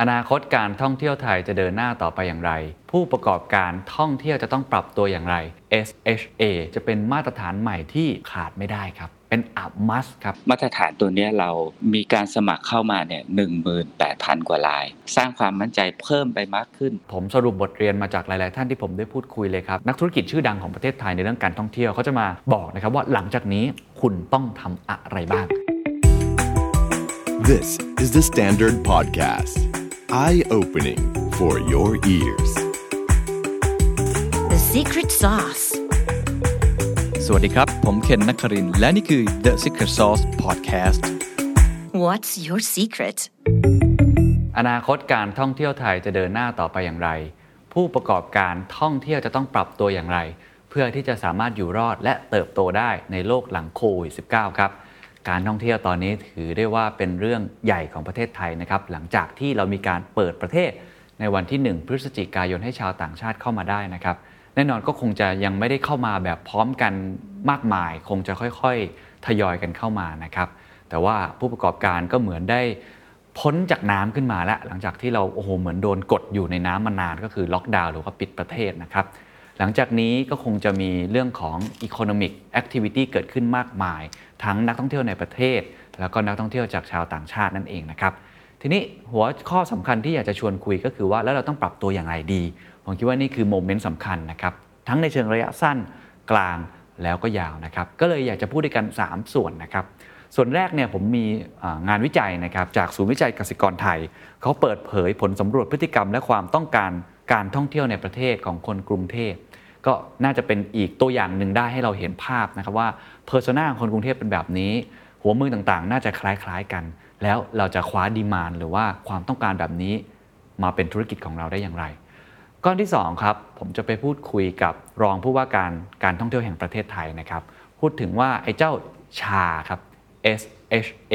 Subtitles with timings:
[0.00, 2.52] อนาคตการท่องเที่ยวไทยจะเดินหน้าต่อไปอย่างไร
[2.90, 5.36] ผู้ประกอบการท่องเที่ยวจะต้องปรับตัวอย่างไร
[5.86, 6.42] SHA
[6.74, 11.50] จะเป็นมาตรฐานใหม่ที่ขาดไม่ได้ครับเป็นอัพมัสครับ มาตรฐานตัวนี้เรา
[11.94, 14.84] มีการสมัครเข้ามาเนี่ยหนึ่งหมื่นแปดพันกว่าลาย
[15.16, 23.64] สร้างความมั่นใจเพิ่มไปมากขึ้น ผมสรุปบทเรียนมาจากหลาย ๆ ท่านที่ผมได้พูดคุยเลยครับ นักธุรกิจชื่อดังของประเทศไทยในเรื่องการท่องเที่ยวเขาจะมาบอกนะครับว่าหลังจากนี้
[24.00, 25.46] คุณต้องทำอะไรบ้าง
[27.50, 27.68] This
[28.02, 29.56] is the Standard Podcast.
[30.12, 30.98] Eye-opening
[31.38, 32.52] for your ears.
[34.50, 35.64] The secret sauce.
[37.26, 41.00] สวัสดีครับ ผมเคนนักครินทร์และนี่คือ The Secret Sauce Podcast
[42.04, 43.18] What's your secret?
[44.58, 47.10] อนาคตการท่องเที่ยวไทยจะเดินหน้าต่อไปอย่างไร
[47.72, 50.18] ผู้ประกอบการท่องเที่ยวจะต้องปรับตัวอย่างไร
[50.70, 54.70] เพื่อที่จะสามารถอยู่รอดและเติบโตได้ในโลกหลังโควิด -19 ครับ
[55.28, 60.70] การท่องเที่ยวตอนนี้ถือได้ว่าเป็นเรื่องใหญ่ของประเทศไทยนะครับหลังจากที่เรามีการเปิดประเทศ
[61.20, 64.16] ในวันที่ 1 พฤศจิกายนให้ชาวต่างชาติเข้ามาได้นะครับ
[64.54, 66.92] แน่นอนก็คงจะยังไม่ได้เข้ามาแบบพร้อมกัน
[67.50, 70.48] มากมาย คงจะค่อยๆทยอยกันเข้ามานะครับ
[70.88, 72.60] แต่ว่าผู้ประกอบการก็เหมือนได้
[73.38, 79.06] พ้นจากน้ำขึ้นมาแล้ว หลังจากที่เราโอ้โหเหมือนโดนกดอยู่ในน้ำมานานก็คือล็อกดาวน์หรือว่าปิดประเทศนะครับ
[79.58, 84.02] หลังจากนี้ก็คงจะมีเรื่องของ Economic Activity เกิดขึ้นมากมาย
[84.44, 85.60] ทั้งนักท่องเที่ยวในประเทศ
[86.00, 88.12] แล้วก็นักท่องเที่ยวจากชาวต่างชาตินั่นเองนะครับ
[88.60, 92.42] ทีนี้หัวข้อสำคัญที่อยากจะชวนคุยก็คือว่าแล้วเราต้องปรับตัวอย่างไรดี
[92.84, 94.52] ผมคิดว่านี่คือโมเมนต์สำคัญนะครับ
[94.88, 95.78] ทั้งในเชิงระยะสั้น
[96.30, 96.58] กลาง
[97.02, 99.84] แล้วก็ยาวนะครับก็เลยอยากจะพูดด้วยกัน 3 ส่วนนะครับ
[100.36, 101.24] ส่วนแรกเนี่ยผมมี
[101.88, 103.98] งานวิจัยนะครับจากศูนย์วิจัยกสิกรไทย
[104.42, 106.90] เขาเปิดเผยผลสำรวจพฤติกรรมและความต้องการ
[107.32, 109.32] การท่องเที่ยวในประเทศของคนกรุงเทพ
[109.86, 109.92] ก็
[110.24, 112.88] น่าจะเป็นอีกตัวอย่างหนึ่งได้ให้เราเห็นภาพนะครับว่า
[113.26, 114.72] เพอร์ซนาของคนกรุงเทพเป็นแบบนี้
[115.22, 116.84] หัวมือต่างๆ น่าจะคล้ายๆกัน
[117.22, 119.94] แล้วเราจะคว้าดีมานหรือว่าความต้องการแบบนี้
[120.62, 121.84] มาเป็นธุรกิจของเราได้อย่างไร
[122.64, 125.70] ก้อนที่2ครับผมจะไปพูดคุยกับรองผู้ว่าการ
[126.04, 127.42] การท่องเที่ยวแห่งประเทศไทยนะครับ
[127.80, 128.72] พูดถึงว่าไอ้เจ้า
[129.20, 129.80] ชาครับ
[130.40, 131.14] SHA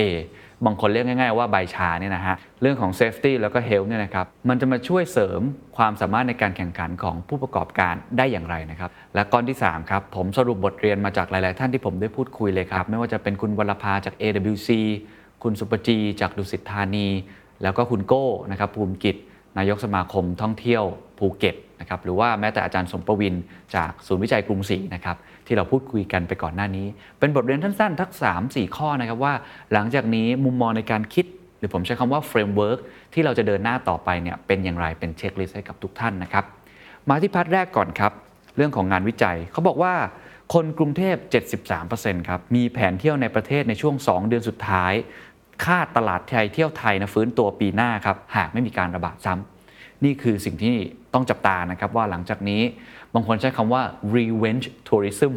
[0.65, 5.41] บางคนเรียกง่าย ๆ ว่าใบชาเนี่ยนะฮะเรื่องของ safety แล้วก็ health เนี่ยนะครับมันจะมาช่วยเสริม
[5.77, 14.69] ความสามารถในการแข่งขันของผู้ประกอบการได้อย่างไรนะครับและก้อนที่3ครับผมสรุปบทเรียนมาจากหลาย ๆ ท่านที่ผมได้พูดคุยเลยครับไม่ว่าจะเป็นคุณวรภาจาก AWC
[15.43, 17.07] คุณสุปจีจากดุสิตธานี
[17.63, 19.15] แล้วก็คุณโก้นะครับภูมิกิจ
[19.57, 20.83] นายกสมาคมท่องเที่ยว
[21.19, 23.35] ภูเก็ตนะครับหรือว่าแม้แต่อาจารย์สมประวิน
[23.75, 25.17] จากศูนย์วิจัยกรุงศรีนะครับ
[25.47, 26.87] ที่เราพูดคุยกันไปก่อนหน้านี้
[27.19, 29.33] เป็นบทเรียนสั้นๆ ทัก 3 4 ข้อนะครับว่า
[29.73, 31.25] หลังจากนี้มุมมองในการคิด
[31.57, 32.79] หรือผมใช้คำว่า framework
[33.13, 36.45] ที่เราจะเดินหน้าต่อไปเนี่ยเป็นอย่างไรเป็น checklist ให้กับทุกท่านนะครับ
[37.09, 38.13] มาที่ part แรกก่อนครับ
[38.55, 39.93] เรื่องของงานวิจัยเขาบอกว่า
[40.53, 41.15] คนกรุงเทพ
[41.71, 44.93] 73%ครับมีแผนเที่ยวในประเทศในช่วง 2 เดือนสุดท้าย
[45.63, 50.75] คาดตลาดไทยเที่ยวไทยนะฟื้นตัวปีหน้าครับหากไม่มีการระบาดซ้ำนี่คือสิ่งที่
[51.13, 52.61] ต้องจับตานะครับว่าหลังจากนี้
[53.13, 53.81] บางคนใช้คำว่า
[54.15, 55.35] revenge tourism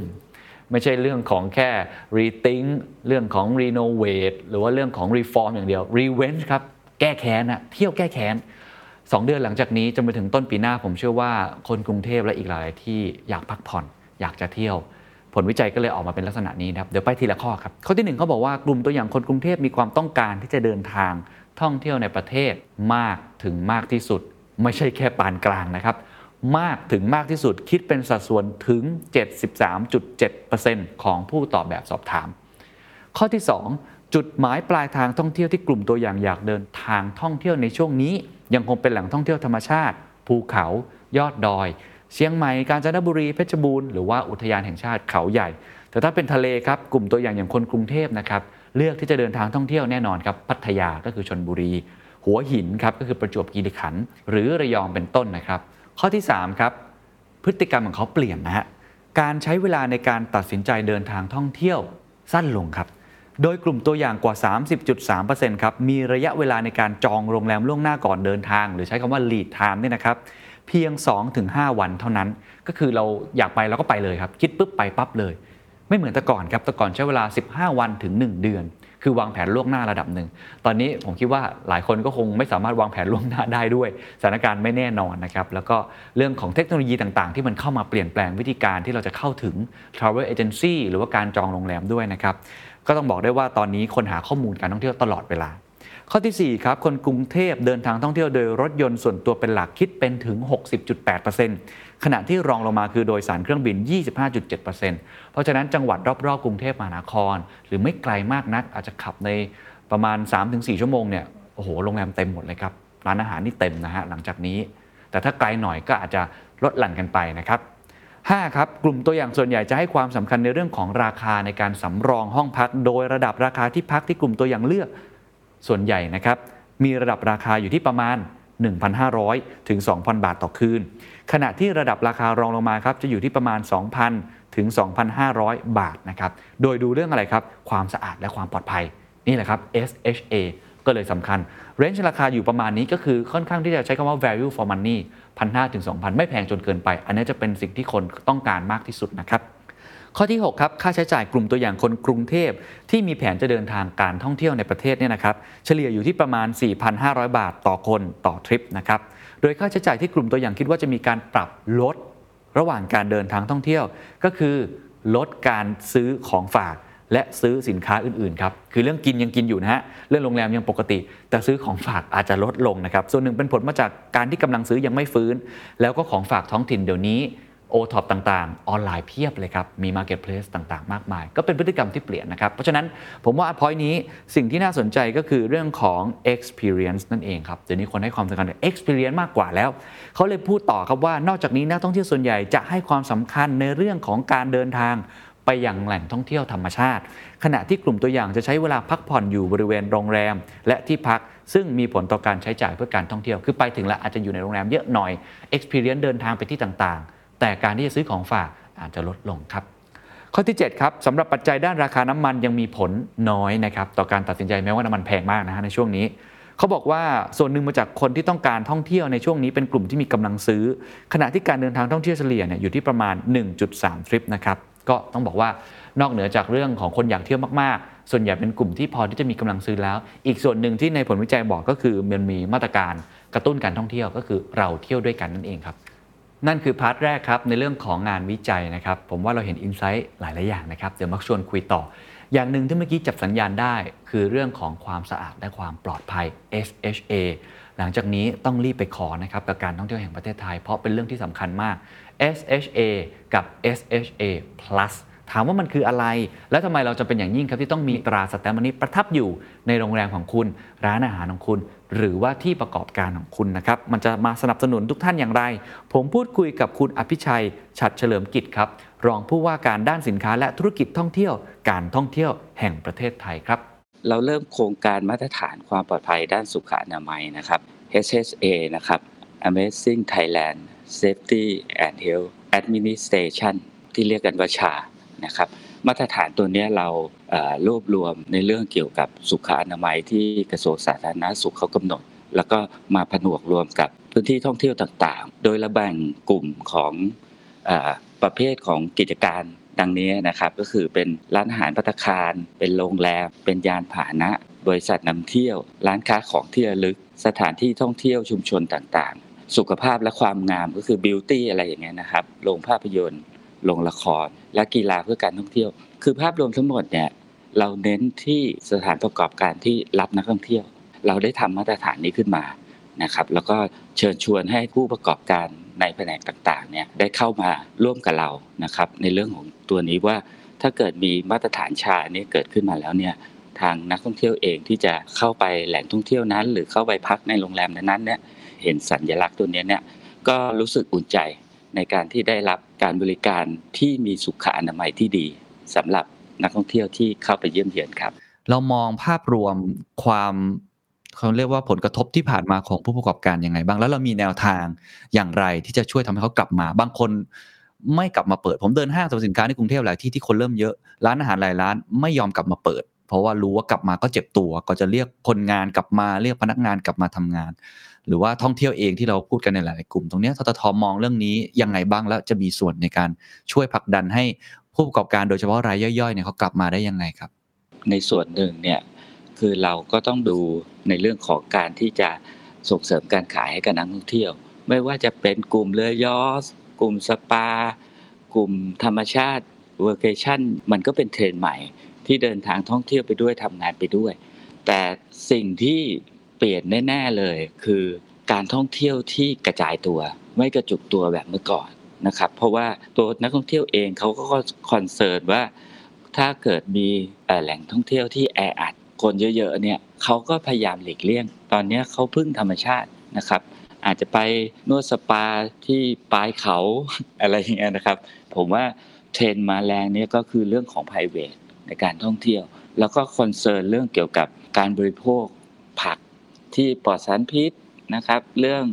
[0.71, 1.71] ไม่ใช่เรื่องของแค่
[2.19, 2.69] rethink
[3.07, 6.63] เรื่องของ renovate หรือว่าเรื่องของ reform อย่างเดียว revenge ครับ
[7.01, 8.37] แก้แค้นนะเที่ยวแก้แค้น
[9.13, 11.33] สองเดือนหลังจากนี้จนไปถึงต้นปีหน้าผมเชื่อว่า
[11.69, 13.85] คนกรุงเทพและอีกหลายที่อยากพักผ่อน
[14.21, 14.77] อยากจะเที่ยว
[15.43, 21.13] ลวิจัยก็เลยออกมาเป็นลักษณะนี้นะครับเดี๋ยวไปทีละข้อครับข้อที่หนึ่งเขาบอกว่ากลุ่มตัวอย่างคนกรุงเทพมีความต้องการที่จะเดินทาง
[21.61, 22.53] ท่องเที่ยวในประเทศ
[22.95, 24.21] มากถึงมากที่สุด
[24.63, 25.97] ไม่ใช่แค่ปานกลางนะครับ
[26.59, 28.83] มากถึงมากที่สุดคิดเป็นสัดส่วนถึง
[29.93, 32.29] 73.7%ของผู้ตอบแบบสอบถาม
[33.17, 33.43] ข้อที่
[33.79, 38.15] 2 จุดหมายปลายทางท่องเที่ยวที่กลุ่มตัวอย่างอยากเดินทางท่องเที่ยวในช่วงนี้
[38.55, 40.67] ยังคงเป็นแหล่งท่องเที่ยวธรรมชาติ ภูเขา
[41.19, 41.69] ยอดดอย
[42.15, 45.49] เชียงใหม่กาญจนบุรีเพชรบูรณ์หรือว่าอุทยานแห่งชาติเขาใหญ่
[45.91, 48.43] แต่ถ้าเป็นทะเลครับกลุ่มตัวอย่างอย่างคนกรุงเทพนะครับ
[48.77, 51.73] เลือกที่จะเดินทางท่องเที่ยวแน่นอนครับพัทยาก็คือชนบุรี
[52.25, 55.61] หัวหินครับก็คือประจวบคีรีขันธ์หรือระยองเป็นต้นนะครับ
[55.99, 56.73] ข้อที่3ครับ
[57.45, 58.67] พฤติกรรมของเขาเปลี่ยนนะฮะ
[59.21, 61.79] การใช้เวลาในการตัดสินใจเดินทางท่องเที่ยว
[62.33, 62.89] สั้นลงครับ
[63.43, 64.35] โดยกลุ่มตัวอย่างกว่า
[64.99, 70.17] 30.3%ครับ มีระยะเวลาในการจองโรงแรมล่วงหน้าก่อนเดินทาง หรือใช้คำว่า lead time เนี่ยนะครับ
[70.69, 70.93] เพียง
[71.35, 72.29] 2-5 วันเท่านั้น
[72.67, 73.05] ก็คือเรา
[73.39, 75.33] อยากไปเราก็ไปเลยครับ คิดปุ๊บไปปั๊บเลย
[75.89, 78.65] ไม่เหมือนแต่ก่อนครับแต่ก่อนใช้เวลา 15 วันถึง 1 เดือน
[79.03, 80.29] คือวางแผนล่วงหน้าระดับหนึ่ง
[80.65, 83.89] ตอนนี้ผมคิดว่าหลายคนก็คงไม่สามารถวางแผนล่วงหน้าได้ด้วย
[84.21, 85.77] สถานการณ์ไม่แน่นอนนะครับ แล้วก็
[86.17, 89.55] เรื่องของเทคโนโลยีต่างๆ ที่มันเข้ามาเปลี่ยนแปลงวิธีการที่เราจะเข้าถึง
[89.97, 92.35] travel agency หรือว่าการจองโรงแรมด้วยนะครับ
[92.87, 95.51] ก็ต้องบอกได้ว่าตอนนี้คนหาข้อมูลการท่องเที่ยวตลอดเวลา
[96.13, 100.39] ข้อทีสี่ 4 ครับ คนกรุงเทพเดินทางท่องเที่ยวโดยรถยนต์ส่วนตัวเป็นหลักคิดเป็นถึง
[101.21, 103.77] 60.8%ขณะที่รองลงมาคือโดยสารเครื่องบิน
[104.35, 104.65] 25.7%
[105.33, 109.31] เพราะฉะนั้นจังหวัดรอบๆกรุงเทพมหานคร หรือไม่ไกลมากนัก อาจจะขับใน
[109.91, 110.19] ประมาณ
[110.49, 111.25] 3-4 ชั่วโมงเนี่ย
[111.55, 112.73] โอ้โหโรงแรมเต็มหมดเลยครับ
[113.07, 114.59] ร้านอาหารนี่เต็มนะฮะหลังจากนี้
[115.11, 116.23] แต่ถ้าไกลหน่อยก็อาจจะ
[116.65, 117.61] ลดหลั่นกันไปนะครับ
[118.09, 124.89] 5ครับกลุ่มตัวอย่างส่วนใหญ่จะให้ความสำคัญในเรื่องของราคาในการสำรองห้องพัก โดยระดับราคาที่พักที่กลุ่มตัวอย่างเลือก
[125.67, 126.37] ส่วนใหญ่นะครับ
[126.85, 128.17] มีระดับราคาอยู่ที่ประมาณ
[128.93, 130.81] 1,500 ถึง 2,000 บาทต่อคืน
[131.33, 133.61] ขณะที่ระดับราคารองลงมาครับจะอยู่ที่ประมาณ
[134.09, 134.67] 2,000 ถึง
[135.23, 136.31] 2,500 บาทนะครับ
[136.63, 138.85] โดยดูเรื่องอะไรครับ ความสะอาดและความปลอดภัย
[139.27, 140.35] นี่แหละครับ SHA
[140.87, 141.39] ก็เลยสำคัญ
[141.77, 144.99] เรนจ์ราคาอยู่ประมาณนี้ก็คือค่อนข้างที่จะใช้คำว่า value for money
[145.37, 149.43] 1,500 ถึง 2,000 ไม่แพงจนเกินไป อันนี้จะเป็นสิ่งที่คนต้องการมากที่สุดนะครับ
[150.17, 152.51] ข้อที่ 6 ครับ ค่าใช้จ่ายกลุ่มตัวอย่างคนกรุงเทพ
[152.91, 156.47] ที่มีแผนจะเดินทางการท่องเที่ยวในประเทศเนี่ยนะครับเฉลี่ยอยู่ที่ประมาณ
[156.93, 159.01] 4,500 บาทต่อคนต่อทริปนะครับ
[159.43, 161.49] โดยค่าใช้จ่ายที่กลุ่มตัวอย่างคิดว่าจะมีการปรับ
[161.81, 161.97] ลด
[162.59, 163.85] ระหว่างการเดินทางท่องเที่ยว
[164.25, 164.57] ก็คือ
[165.17, 166.77] ลดการซื้อของฝาก
[167.13, 169.81] และซื้อสินค้าอื่นๆครับ คือเรื่องกินยังกินอยู่นะฮะ
[170.11, 170.99] เรื่องโรงแรมยังปกติ
[171.31, 175.35] แต่ซื้อของฝากอาจจะลดลงนะครับ ส่วนหนึ่งเป็นผลมาจากการที่กำลังซื้อยังไม่ฟื้น
[175.81, 177.21] แล้วก็ของฝากท้องถิ่นเดี๋ยวนี้
[177.71, 182.85] โอท็อปต่างๆ ออนไลน์เพียบเลยครับ มี marketplace ต่างๆ มากมาย ก็เป็นพฤติกรรมที่เปลี่ยนนะครับ เพราะฉะนั้น
[183.25, 183.95] ผมว่าพอยนี้
[184.35, 186.03] สิ่งที่น่าสนใจก็คือเรื่องของ
[186.35, 189.71] experience นั่นเองครับ เดี๋ยวนี้คนให้ความสำคัญกับ experience มากกว่าแล้ว
[190.15, 194.97] เขาเลยพูดต่อครับว่านอกจากนี้นักท่องเที่ยวส่วนใหญ่จะให้ความสำคัญในเรื่องของการเดินทาง
[195.47, 197.03] ไปยังแหล่งท่องเที่ยวธรรมชาติ
[197.45, 200.35] ขณะที่กลุ่มตัวอย่างจะใช้เวลาพักผ่อนอยู่บริเวณโรงแรม
[200.69, 201.21] และที่พัก
[201.55, 205.13] ซึ่งมีผลต่อการใช้จ่ายเพื่อการท่องเที่ยว คือไปถึงแล้วอาจจะอยู่ในโรงแรมเยอะหน่อย
[205.57, 208.49] experience เดินทางไปที่ต่างๆ แต่การที่จะซื้อของฝาก
[208.81, 209.65] อาจจะลดลงครับ
[210.35, 212.91] ข้อที่ 7 ครับสำหรับปัจจัยด้านราคาน้ำมันยังมีผล
[213.31, 216.05] น้อยนะครับต่อการตัดสินใจแม้ว่าน้ำมันแพงมากนะฮะในช่วงนี้
[216.59, 217.03] เขาบอกว่า
[217.39, 220.63] ส่วนหนึ่งมาจากคนที่ต้องการท่องเที่ยวในช่วงนี้เป็นกลุ่มที่มีกำลังซื้อ
[221.13, 223.15] ขณะที่การเดินทางท่องเที่ยวเฉลี่ยเนี่ยอยู่ที่ประมาณ
[223.61, 224.57] 1.3 ทริปนะครับ
[224.89, 225.49] ก็ต้องบอกว่า
[226.01, 229.97] นอกเหนือจากเรื่องของคนอยากเที่ยวมากๆ ส่วนใหญ่เป็นกลุ่มที่พอที่จะมีกำลังซื้อแล้ว
[230.27, 232.95] อีกส่วนหนึ่งที่ในผลวิจัยบอกก็คือมันมีมาตรการ
[233.35, 235.77] กระตุ้นการท่องเที่ยวก็คือเราเที่ยวด้วยกันนั่นเองครับ
[236.47, 241.83] นั่นคือ part แรกครับในเรื่องของงานวิจัยนะครับ ผมว่าเราเห็น insight หลาย ๆ อย่างนะครับ เดี๋ยวมาชวนคุยต่อ
[242.33, 243.75] อย่างหนึ่งที่เมื่อกี้จับสัญญาณได้
[244.11, 246.27] คือเรื่องของความสะอาดและความปลอดภัย
[246.67, 247.13] SHA
[247.79, 251.77] หลังจากนี้ต้องรีบไปขอนะครับกับการท่องเที่ยวแห่งประเทศไทย เพราะเป็นเรื่องที่สำคัญมาก
[252.37, 252.81] SHA
[253.35, 253.45] กับ
[253.77, 254.23] SHA
[254.63, 254.93] plus
[255.33, 256.05] ถามว่ามันคืออะไร
[256.51, 259.29] และทำไมเราจำเป็นอย่างยิ่งครับที่ต้องมีตราสแตมป์นี้ประทับอยู่
[259.67, 260.47] ในโรงแรมของคุณ
[260.87, 261.59] ร้านอาหารของคุณ
[261.97, 265.43] หรือว่าที่ประกอบการของคุณนะครับ มันจะมาสนับสนุนทุกท่านอย่างไร
[265.93, 267.45] ผมพูดคุยกับคุณอภิชัย
[267.79, 268.69] ฉัดเฉลิมกิจครับ
[269.07, 271.35] รองผู้ว่าการด้านสินค้าและธุรกิจท่องเที่ยว
[271.71, 272.31] การท่องเที่ยว
[272.61, 273.59] แห่งประเทศไทยครับ
[274.09, 277.61] เราเริ่มโครงการมาตรฐานความปลอดภัยด้านสุขอนามัยนะครับ
[278.07, 278.47] HSA
[278.77, 279.01] นะครับ
[279.49, 280.59] Amazing Thailand
[281.01, 281.47] Safety
[281.87, 283.55] and Health Administration
[283.95, 284.73] ที่เรียกกันว่าชา
[285.25, 285.49] นะครับ
[285.87, 286.89] มาตรฐานตัวนี้เรา
[287.67, 292.03] รวบรวมในเรื่องเกี่ยวกับสุขอนามัยที่กระทรวงสาธารณสุขเขากำหนด
[292.37, 292.59] แล้วก็
[292.95, 295.95] มาผนวกรวมกับพื้นที่ท่องเที่ยวต่างๆ โดยระแบ่ง
[296.31, 296.93] กลุ่มของ
[298.23, 299.43] ประเภทของกิจการ
[299.81, 304.31] ดังนี้นะครับก็คือเป็นร้านอาหารพัตคาร เป็นโรงแรม เป็นยานพาหนะ
[304.69, 305.57] บริษัทนำเที่ยว
[305.87, 313.23] ร้านค้าของที่ระลึก สถานที่ท่องเที่ยวชุมชนต่างๆ สุขภาพและความงามก็คือบิวตี้อะไรอย่างเงี้ยนะครับโรงภาพยนตร์
[313.65, 315.71] โรงละคร และกีฬาเพื่อการท่องเที่ยว
[316.03, 317.09] คือภาพรวมทั้งหมดเนี่ย
[317.59, 320.65] เราเน้นที่สถานประกอบการที่รับนักท่องเที่ยว
[321.07, 322.45] เราได้ทำมาตรฐานนี้ขึ้นมา
[323.03, 323.57] นะครับ แล้วก็
[323.97, 325.47] เชิญชวนให้ผู้ประกอบการ
[325.81, 327.51] ในแผนกต่างๆเนี่ยได้เข้ามา
[327.85, 328.31] ร่วมกับเรา
[328.65, 330.17] นะครับ ในเรื่องของตัวนี้ว่า
[330.63, 333.15] ถ้าเกิดมีมาตรฐานชาเนี้เกิดขึ้นมาแล้วเนี่ย
[333.61, 338.21] ทางนักท่องเที่ยวเองที่จะเข้าไปแหล่งท่องเที่ยวนั้น หรือเข้าไปพักในโรงแรมนั้นเนี่ย
[338.63, 339.83] เห็นสัญลักษณ์ตัวนี้เนี่ย
[340.29, 341.19] ก็รู้สึกอุ่นใจ
[341.77, 343.45] ในการที่ได้รับ การบริการ
[343.79, 345.27] ที่มีสุขอนามัยที่ดี
[345.75, 346.05] สำหรับ
[346.43, 348.13] นักท่องเที่ยวที่เข้าไปเยี่ยมเยียนครับ
[348.51, 349.57] เรามองภาพรวม
[350.05, 350.35] ความ
[351.17, 354.65] เขาเรียกว่าผลกระทบที่ผ่านมาของผู้ประกอบการยังไง บ้างแล้วเรามีแนวทาง
[355.15, 357.11] อย่างไรที่จะช่วยทำให้เขากลับมา บางคน
[357.97, 360.75] ไม่กลับมาเปิด ผมเดินห้างสรรพสินค้าในกรุงเทพหลายที่ที่คนเริ่มเยอะ
[361.07, 367.53] ร้านอาหารหลายร้านไม่ยอมกลับมาเปิด เพราะว่ารู้ว่ากลับมาก็เจ็บตัว ก็จะเรียกคนงานกลับมาเรียกพนักงานกลับมาทำงาน
[368.09, 370.63] หรือว่าท่องเที่ยวเองที่เราพูดกันในหลาย ๆ กลุ่ม ตรงนี้ททท.
[370.83, 373.11] มองเรื่องนี้ยังไงบ้างแล้วจะมีส่วนในการ
[373.53, 374.25] ช่วยผลักดันให้
[374.75, 377.31] ผู้ประกอบการโดยเฉพาะรายย่อย ๆ เนี่ยเขากลับมาได้ยังไงครับ
[377.91, 378.81] ในส่วนหนึ่งเนี่ย
[379.39, 380.39] คือเราก็ต้องดู
[380.89, 382.11] ในเรื่องของการที่จะ
[382.71, 384.31] ส่งเสริมการขายให้กับนักท่องเที่ยว
[384.69, 386.45] ไม่ว่าจะเป็นกลุ่มเรือยอชต์
[386.81, 387.49] กลุ่มสปา
[388.35, 388.53] กลุ่ม
[388.85, 389.45] ธรรมชาติ
[389.83, 390.41] workation
[390.71, 391.57] มันก็เป็นเทรนด์ใหม่
[392.07, 394.13] ที่เดินทางท่องเที่ยวไปด้วยทำงานไปด้วย
[394.67, 394.81] แต่
[395.31, 395.81] สิ่งที่
[396.39, 397.85] เปลี่ยนแน่ๆเลย คือ
[398.33, 400.01] การท่องเที่ยวที่กระจายตัว
[400.37, 401.69] ไม่กระจุกตัวแบบเมื่อก่อน
[402.07, 402.67] นะครับ เพราะว่า
[402.97, 404.25] ตัวนักท่องเที่ยวเองเขาก็
[404.71, 405.43] คอนเซิร์นว่า
[406.17, 406.89] ถ้าเกิดมี
[407.43, 413.43] แหล่งท่องเที่ยวที่แออัดคนเยอะๆเนี่ยเขาก็พยายามหลีกเลี่ยง ตอนนี้เขาพึ่งธรรมชาตินะครับ
[413.87, 414.19] อาจจะไป
[414.69, 415.25] นวดสปา
[415.67, 415.81] ที่
[416.13, 416.59] ปลายเขา
[417.21, 417.97] อะไรอย่างเงี้ยนะครับ
[418.35, 418.65] ผมว่า
[419.15, 421.35] เทรนมาแรงเนี่ยก็คือเรื่องของ p r i v a t
[421.67, 422.43] ในการท่องเที่ยว
[422.79, 424.29] แล้วก็คอนเซิร์นเรื่องเกี่ยวกับ
[424.59, 425.25] การบริโภค
[425.83, 425.99] ผัก
[426.57, 427.53] ที่ปลอดสารพิษ
[427.95, 428.65] นะครับ เรื่อง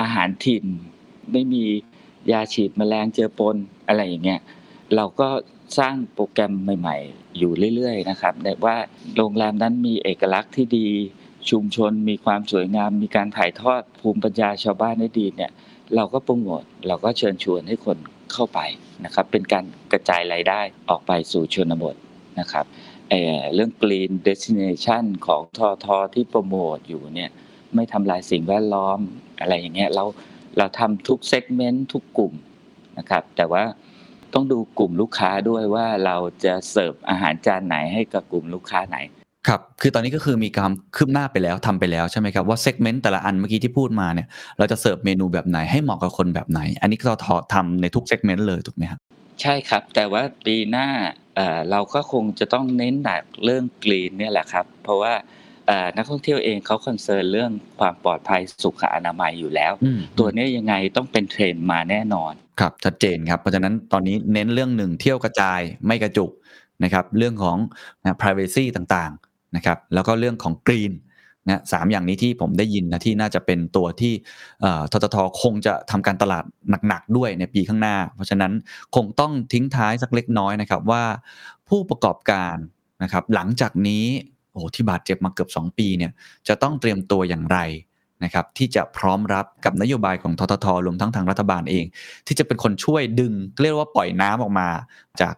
[0.00, 0.64] อาหารถิ่น
[1.32, 1.64] ไม่มี
[2.30, 4.40] ยาฉีดแมลงเจือปนอะไรอย่างเงี้ย
[4.96, 5.28] เราก็
[5.78, 8.76] สร้างโปรแกรมใหม่ ๆ อยู่เรื่อยๆนะครับแต่ว่า
[9.16, 10.88] โรงแรมนั้นมีเอกลักษณ์ที่ดี
[11.50, 15.52] ชุมชนมีความสวยงาม มีการถ่ายทอดภูมิปัญญาชาวบ้านได้ดีเนี่ย
[15.94, 17.98] เราก็โปรโมทเราก็เชิญชวนให้คน
[18.32, 18.60] เข้าไป
[19.04, 21.94] นะครับ เป็นการกระจายรายได้ออกไปสู่ชนบท
[22.40, 22.64] นะครับ
[23.10, 27.30] เอ่อเรื่อง Green Destination ของททท.ที่โปรโมทอยู่เนี่ย
[27.74, 28.98] ไม่ทำลายสิ่งแวดล้อม
[29.40, 30.04] อะไรอย่างเงี้ยเรา
[30.58, 32.32] เราทำทุก segment ทุกกลุ่ม
[32.98, 33.64] นะครับ แต่ว่า
[34.34, 38.98] ต้องดูกลุ่มลูกค้าด้วยว่าเราจะเสิร์ฟอาหารจานไหนให้กับกลุ่มลูกค้าไหน
[39.48, 47.16] ครับ คือตอนนี้ก็คือมีการคืบหน้าไปแล้วทำไปแล้วใช่ไหมครับว่า segment แต่ละอันเมื่อกี้ที่พูดมาเนี่ยเราจะเสิร์ฟเมนูแบบไหนให้เหมาะกับคนแบบไหน อันนี้เรา
[47.54, 48.98] ทำในทุก segment เลยถูกไหมครับ
[49.42, 50.88] ใช่ครับ แต่ว่าปีหน้า
[51.36, 55.12] เอ่อเราก็คงจะต้องเน้นหนักเรื่อง green เนี่ยแหละครับ เพราะว่า
[55.66, 66.30] เอ่อนักท่องเที่ยวเองเขา concern เรื่องความปลอดภัยสุขอนามัยอยู่แล้วอืมตัวเนี้ยยังไงต้องเป็นเทรนด์มาแน่นอนครับชัดเจนครับเพราะฉะนั้นตอนนี้เน้นเรื่องหนึ่งเที่ยวกระจายไม่กระจุก
[66.84, 67.56] นะครับ เรื่องของ
[68.04, 70.92] นะ privacy ต่างๆนะครับ แล้วก็เรื่องของ green
[71.48, 74.14] นะสามอย่างนี้ที่ผมได้ยินนะที่น่าจะเป็นตัวที่
[74.92, 76.44] ทททคงจะทำการตลาด
[76.88, 78.52] หนักๆด้วยในปีข้างหน้า เพราะฉะนั้น
[78.94, 81.04] คงต้องทิ้งท้ายสักเล็กน้อยนะครับว่า
[81.68, 82.56] ผู้ประกอบการ
[83.02, 84.04] นะครับหลังจากนี้
[84.52, 86.12] โอ้โหที่บาดเจ็บมาเกือบ 2 ปีเนี่ย
[86.48, 87.58] จะต้องเตรียมตัวอย่างไร
[88.22, 91.84] นะครับที่จะพร้อมรับกับนโยบายของทททรวมทั้งทางรัฐบาลเอง
[92.26, 94.68] ที่จะเป็นคนช่วยดึงเรียกว่าปล่อยน้ำออกมา
[95.20, 95.34] จาก